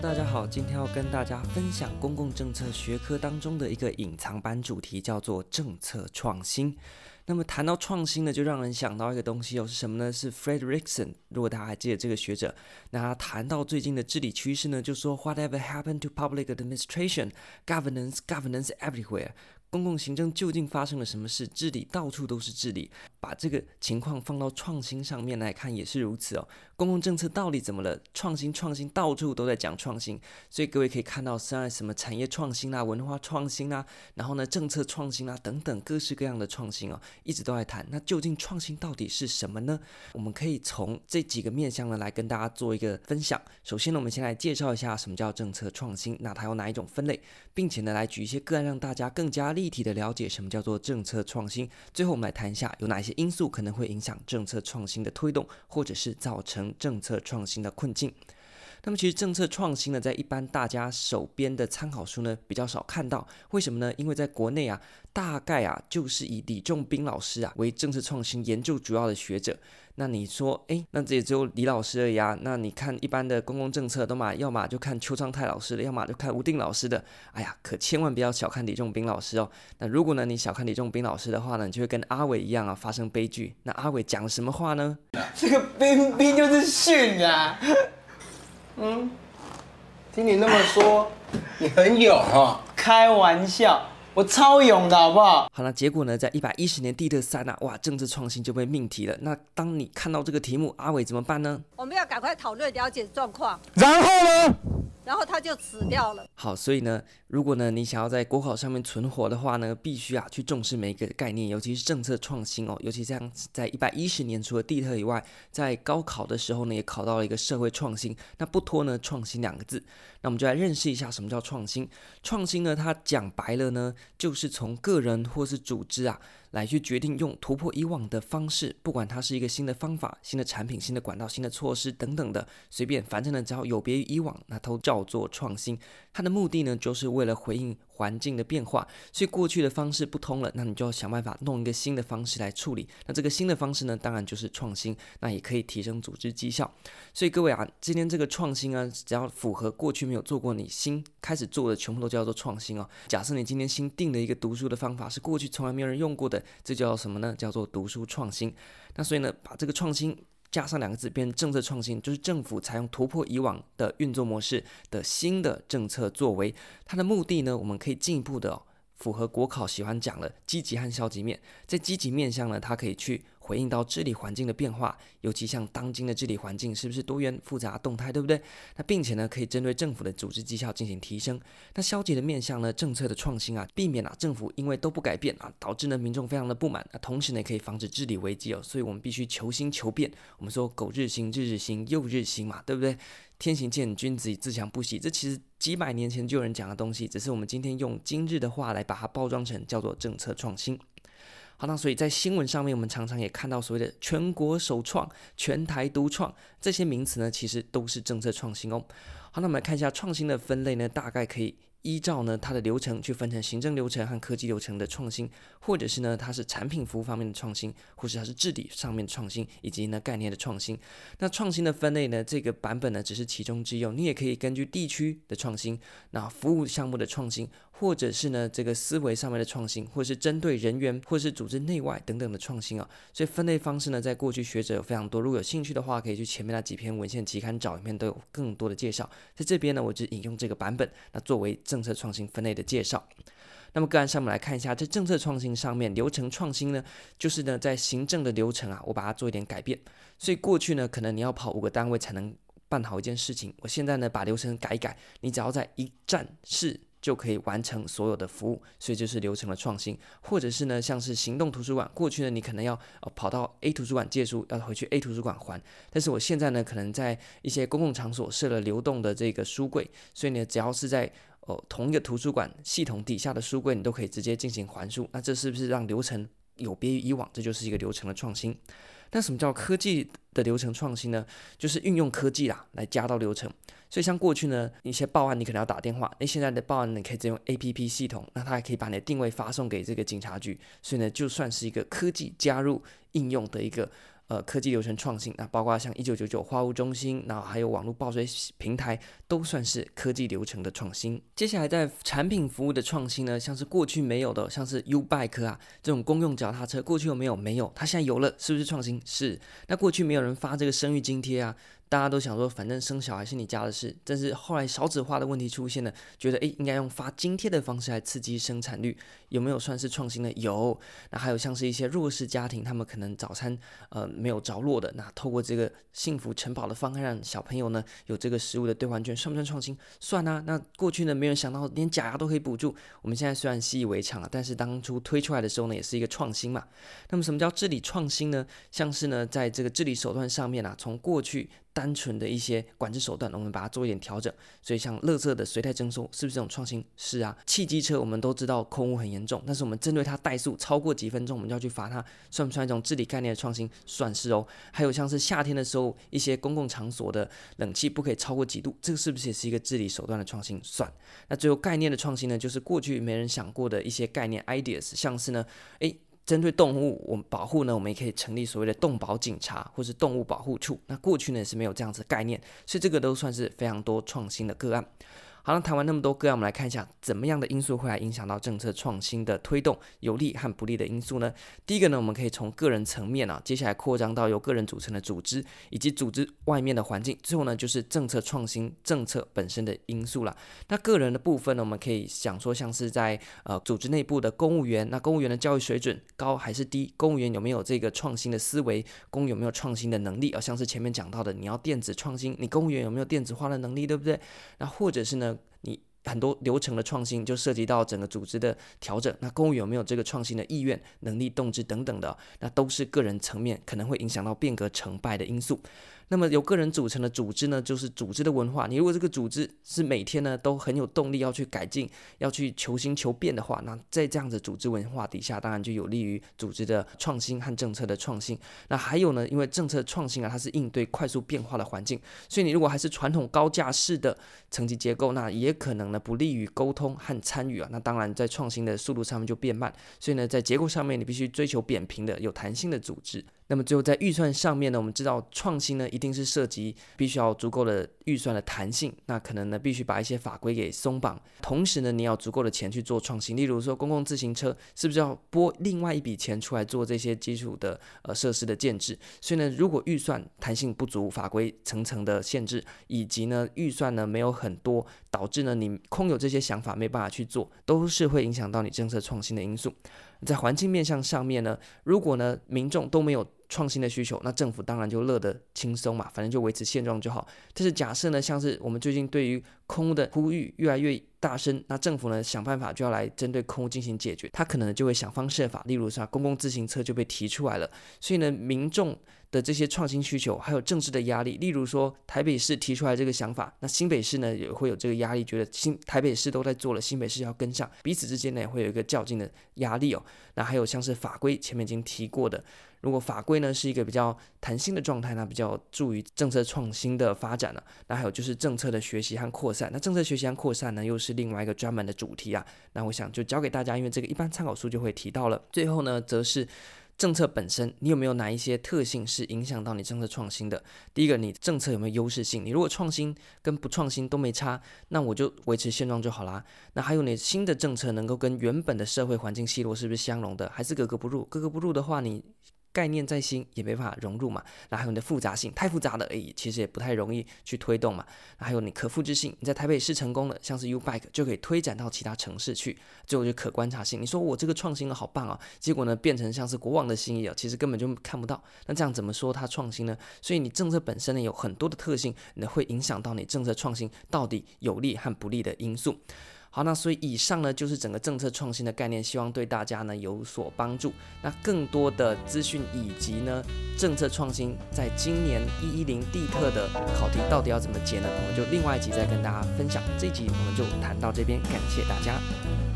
[0.00, 6.74] 大家好，今天要跟大家分享公共政策学科当中的一个隐藏版主题，叫做政策创新。
[7.26, 10.10] 那么谈到创新呢，就让人想到一个东西又，是什么呢？
[10.10, 11.14] 是 Fred r i c k s o n。
[11.28, 12.54] 如果大家还记得这个学者，
[12.92, 17.32] 那他谈到最近的治理趋势呢，就说 Whatever happened to public administration?
[17.66, 19.32] Governance, governance everywhere.
[19.70, 21.46] 公共行政究竟发生了什么事？
[21.46, 26.48] 治理到处都是治理，把这个情况放到创新上面来看也是如此哦。
[26.74, 28.00] 公共政策到底怎么了？
[28.12, 30.18] 创新，创新，到处都在讲创新。
[30.48, 37.86] 所以各位可以看到，现在什么产业创新啊、文化创新啊，然后呢政策创新啊等等各式各样的创新哦，一直都在谈。
[37.90, 39.78] 那究竟创新到底是什么呢？
[40.14, 43.40] 我们可以从这几个面向呢来跟大家做一个分享。
[43.62, 47.20] 首先呢，我们先来介绍一下什么叫政策创新，那它有哪一种分类，
[47.60, 51.68] 并且呢来举一些个案，让大家更加立体的了解什么叫做政策创新。
[51.92, 58.10] 最后，我们来谈一下有哪些因素可能会影响政策创新的推动，或者是造成政策创新的困境。
[58.84, 63.28] 那么，其实政策创新呢，在一般大家手边的参考书呢比较少看到。
[63.50, 63.92] 为什么呢？
[63.98, 64.80] 因为在国内啊，
[65.12, 69.54] 大概啊就是以李仲彬老师啊为政策创新研究主要的学者。
[70.00, 72.34] 那你说，哎，那这也只有李老师而已啊。
[72.40, 77.04] 那你看一般的公共政策都嘛，要么就看邱昌泰老师的，要么就看吴定老师的。
[77.32, 79.46] 哎呀，可千万不要小看李仲斌老师哦。
[79.76, 83.54] 那如果呢你小看李仲斌老师的话呢，你就会跟阿伟一样啊发生悲剧。
[83.64, 84.96] 那阿伟讲了什么话呢？
[85.36, 87.60] 这个彬彬就是训啊。
[88.78, 89.10] 嗯，
[90.14, 91.12] 听你那么说，
[91.58, 92.58] 你很勇哦。
[92.74, 93.86] 开玩笑。
[94.12, 95.48] 我超勇的好不好？
[95.52, 99.16] 好了，结果呢，在一百一十年地特三啊，哇，政治创新就被命题了。
[99.20, 101.62] 那当你看到这个题目，阿伟怎么办呢？
[101.76, 103.58] 我们要赶快讨论了解状况。
[103.74, 104.08] 然后
[104.48, 104.54] 呢？
[105.02, 106.24] 然后他就死掉了。
[106.34, 112.76] 好，所以呢，如果呢你想要在国考上面存活的话呢，必须啊去重视每一个概念，尤其是政策创新哦。
[112.80, 118.16] 尤其这样，在一百一十年除了地特以外，在高考的时候呢，也考到了一个社会创新。
[118.38, 119.82] 那不拖呢创新两个字，
[120.22, 121.88] 那我们就来认识一下什么叫创新。
[122.22, 126.20] 创新呢，它讲白了呢，就是从个人或是组织啊。
[126.50, 135.78] 来去决定用突破以往的方式，不管它是一个新的方法、新的产品、新的管道、新的措施等等的，随便，反正呢，只要有别于以往，那都叫做创新。
[136.12, 142.88] 它的目的呢，就是为了回应环境的变化，所以过去的方式不通了，那你就要想办法弄一个新的方式来处理。
[143.06, 146.72] 那这个新的方式呢，当然就是创新，那也可以提升组织绩效。
[147.12, 152.88] 所以各位啊，今天这个创新啊，只要符合过去没有做过，你新开始做的，全部都叫做创新哦。
[153.06, 157.34] 假设你今天新定的一个读书的方法是过去从来没有人用过的，这叫什么呢？
[157.36, 158.54] 叫做读书创新。
[158.96, 160.16] 那所以呢，把这个创新。
[160.50, 166.54] 加上两个字，变成政策创新，就是政府采用突破以往的运作模式的新的政策作为。
[166.84, 168.62] 它的目的呢，我们可以进一步的、哦、
[168.96, 171.40] 符合国考喜欢讲的积极和消极面。
[171.66, 173.24] 在积极面向呢，它可以去。
[173.50, 178.40] 回应到治理环境的变化，尤其像当今的治理环境是不是多元复杂动态，对不对？
[178.76, 181.40] 那并且呢，可以针对政府的组织绩效进行提升。
[181.74, 186.88] 那消极的面向呢，政策的创新啊，避免啊政府因为都不改变啊，导致呢民众非常的不满。
[186.92, 188.60] 那同时呢，也可以防止治理危机哦。
[188.62, 190.08] 所以我们必须求新求变。
[190.38, 192.96] 我们说苟日新，日日新，又日新嘛，对不对？
[193.40, 194.96] 天行健，君子以自强不息。
[194.96, 200.78] 这其实几百年前就有人讲的东西，只是我们今天用今日的话来把它包装成叫做政策创新。
[201.60, 205.06] 好，那所以在新闻上面，我们常常也看到所谓的全国首创、
[205.36, 208.82] 全台独创这些名词呢，其实都是政策创新哦。
[209.30, 211.54] 好，那我们来看一下创新的分类呢，大概可以。
[211.82, 215.26] 依照呢它的流程去分成行政流程和科技流程的创新，
[215.60, 220.78] 或者是呢它是产品服务方面的创新，或是它是治理上面的创新，以及呢概念的创新。
[221.20, 227.48] 那创新的分类呢，这个版本呢只是其中之一，你也可以根据地区的创新，那服务项目的创新，
[227.80, 232.86] 或者是呢这个思维上面的创新，或是针对人员或是组织内外等等的创新啊。
[233.12, 239.08] 所以分类方式呢，在过去学者有非常多，如果有兴趣的话，可以去前面那几篇文献期刊找，里面都有更多的介绍。
[239.34, 241.58] 在这边呢，我只引用这个版本，那作为。
[241.64, 243.06] 政策创新分类的介绍，
[243.74, 246.82] 那么个案上面来看一下，在政策创新上面，流程创新呢，
[247.16, 249.78] 就是呢在行政的流程啊，我把它做一点改变。
[250.18, 252.34] 所以过去呢，可能你要跑五个单位才能
[252.68, 256.80] 办好一件事情，我现在呢把流程改一改，你只要在一站式。
[257.00, 265.60] 就可以完成所有的服务，所以就是流程的创新，或者是呢，像是行动图书馆，过去呢你可能要呃跑到 A 图书馆借书，要回去 A 图书馆还，
[265.90, 271.10] 但是我现在呢可能在一些公共场所设了流动的这个书柜，所以呢只要是在
[271.40, 277.28] 呃同一个图书馆系统底下的书柜，你都可以直接进行还书，那这是不是让流程有别于以往？
[277.32, 278.56] 这就是一个流程的创新。
[279.12, 281.24] 那什么叫科技的流程创新呢？
[281.58, 283.50] 就是运用科技啦来加到流程。
[283.88, 290.56] 所以像过去呢，一些报案你可能要打电话，那现在的报案你可以直接用 APP 系统，那它还可以把你的定位发送给这个警察局。
[290.80, 292.80] 所以呢，就算是一个科技加入
[293.12, 293.90] 应用的一个
[294.30, 298.24] 呃科技流程创新，那包括像一九九九化物中心，然后还有网络报税
[298.58, 298.96] 平台，
[299.26, 301.20] 都算是科技流程的创新。
[301.34, 307.34] 接下来在产品服务的创新呢，像是过去没有的，像是 U Bike 啊这种公用脚踏车，过去有没有？
[307.34, 309.02] 没有，它现在有了，是不是创新？
[309.04, 309.36] 是。
[309.66, 311.56] 那过去没有人发这个生育津贴啊。
[311.90, 318.96] 大家都想说，反正生小孩是你家的事，但是后来少子化的问题出现了，觉得诶应该用发津贴的方式来刺激生产率，
[319.30, 320.30] 有没有算是创新呢？
[320.36, 320.78] 有。
[321.10, 323.58] 那还有像是一些弱势家庭，他们可能早餐
[323.88, 329.76] 呃没有着落的，那透过这个幸福城堡的方案，让小朋友呢有这个食物的兑换券，算不算创新？
[329.98, 330.40] 算啊。
[330.46, 332.72] 那过去呢没人想到连假牙都可以补助，
[333.02, 336.64] 我们现在虽然习以为常了，但是当初推出来的时候呢，也是一个创新嘛。
[337.08, 338.46] 那么什么叫治理创新呢？
[338.70, 341.50] 像是呢在这个治理手段上面啊，从过去。
[341.72, 344.32] 单纯的一些管制手段，我们把它做一点调整。
[344.60, 346.84] 所以像乐色的随态征收，是不是这种创新？
[346.96, 347.36] 是啊。
[347.46, 353.70] 汽机车我们都知道空污很严重，但是我们针对它怠速超过几分钟，我们就要去罚它，算不算一种治理概念的创新？
[353.86, 354.46] 算是哦。
[354.72, 360.60] 还有像是夏天的时候，一些公共场所的冷气不可以超过几度，这个是不是也是一个治理手段的创新？
[360.62, 360.92] 算。
[361.28, 365.44] 那最后概念的创新呢，就是过去没人想过的一些概念 ideas，像是呢，
[365.78, 365.96] 诶。
[366.30, 370.78] 针对动物，我们保护呢，我们也可以成立所谓的动保警察或是动物保护处。
[370.86, 374.86] 那过去呢是没有这样子的概念，所以这个都算是非常多创新的个案。
[375.42, 381.32] 好了，谈完那么多个案，我们来看一下怎么样的因素会来影响到政策创新的推动，有利和不利的因素呢？
[381.64, 390.36] 第一个呢，我们可以从个人层面啊，接下来扩张到由个人组成的组织，以及组织外面的环境，最后呢就是政策创新政策本身的因素了。
[390.68, 396.92] 那个人的部分呢，我们可以想说像是在呃组织内部的公务员，那公务员的教育水准高还是低？
[396.98, 398.84] 公务员有没有这个创新的思维？
[399.08, 400.32] 公务员有没有创新的能力？
[400.32, 404.20] 啊，像是前面讲到的，你要电子创新，你公务员有没有电子化的能力，对不对？
[404.58, 405.29] 那或者是呢？
[405.62, 415.60] 你很多流程的创新就涉及到整个组织的调整，那公务员有没有这个创新的意愿、能力、动机等等的，那都是个人层面可能会影响到变革成败的因素。
[416.12, 418.66] 那么由个人组成的组织呢，就是组织的文化。
[418.66, 421.88] 你如果这个组织是每天呢都很有动力要去改进、
[422.18, 428.36] 要去求新求变的话，那在这样子组织文化底下，当然就有利于组织的创新和政策的创新。
[428.66, 434.18] 那还有呢，因为政策创新啊，它是应对快速变化的环境，所以你如果还是传统高架式的
[434.50, 437.68] 层级结构，那也可能呢不利于沟通和参与啊。
[437.70, 439.72] 那当然在创新的速度上面就变慢。
[440.00, 443.24] 所以呢，在结构上面，你必须追求扁平的、有弹性的组织。
[443.50, 458.96] 那么最后在预算上面呢，我们知道创新呢一定是涉及必须要足够的预算的弹性，那可能呢必须把一些法规给松绑，同时呢你要足够的钱去做创新，例如说公共自行车是不是要拨另外一笔钱出来做这些基础的呃设施的建制？
[459.20, 469.74] 所以呢如果预算弹性不足，法规层层的限制，以及呢预算呢没有很多，导致呢你空有这些想法没办法去做，都是会影响到你政策创新的因素。
[470.26, 477.26] 在环境面向上面呢，如果呢民众都没有创新的需求，那政府当然就乐得轻松嘛，反正就维持现状就好。
[477.52, 487.68] 但是假设呢，像是我们最近对于空的呼吁越来越大声，那政府呢想办法就要来针对空进行解决，他可能就会想方设法，例如像公共自行车就被提出来了。
[488.00, 488.96] 所以呢，民众
[489.30, 500.02] 的这些创新需求还有政治的压力，例如说台北市提出来这个想法，那新北市呢也会有这个压力，觉得新台北市都在做了，新北市要跟上，彼此之间呢也会有一个较劲的压力哦。
[500.34, 502.42] 那还有像是法规前面已经提过的。
[502.80, 507.62] 如果法规呢是一个比较弹性的状态那，比较助于政策创新的发展了。
[507.88, 509.68] 那还有就是政策的学习和扩散。
[509.70, 512.44] 那政策学习和扩散呢，又是另外一个专门的主题啊。
[512.72, 515.40] 那我想就交给大家，因为这个一般参考书就会提到了。
[515.52, 516.48] 最后呢，则是
[517.00, 520.62] 政策本身，你有没有哪一些特性是影响到你政策创新的？
[520.92, 522.44] 第一个，你政策有没有优势性？
[522.44, 526.44] 你如果创新跟不创新都没差，那我就维持现状就好啦。
[526.74, 530.50] 那还有你新的政策能够跟原本的社会环境系统是不是相容的？
[530.50, 531.24] 还是格格不入？
[531.24, 532.22] 格格不入的话，你。
[532.72, 538.06] 概念再新也没办法融入嘛，那还有你的复杂性，太复杂了，诶，其实也不太容易去推动嘛。
[538.38, 542.78] 那还有你可复制性，你在台北市成功了，像是 U Bike 就可以推展到其他城市去。
[543.06, 548.42] 最后就可观察性，你说我这个创新了好棒啊，结果呢变成像是国王的心意啊，其实根本就看不到。
[548.66, 549.96] 那这样怎么说它创新呢？
[550.22, 555.98] 所以你政策本身呢有很多的特性，那会影响到你政策创新到底有利和不利的因素。
[556.52, 560.92] 好，那所以以上呢就是整个政策创新的概念，希望对大家呢有所帮助。
[561.22, 563.40] 那更多的资讯以及呢
[563.78, 568.08] 政策创新，在今年一一零地特的考题到底要怎么解呢？
[568.08, 569.80] 我们就另外一集再跟大家分享。
[569.96, 572.69] 这一集我们就谈到这边，感谢大家。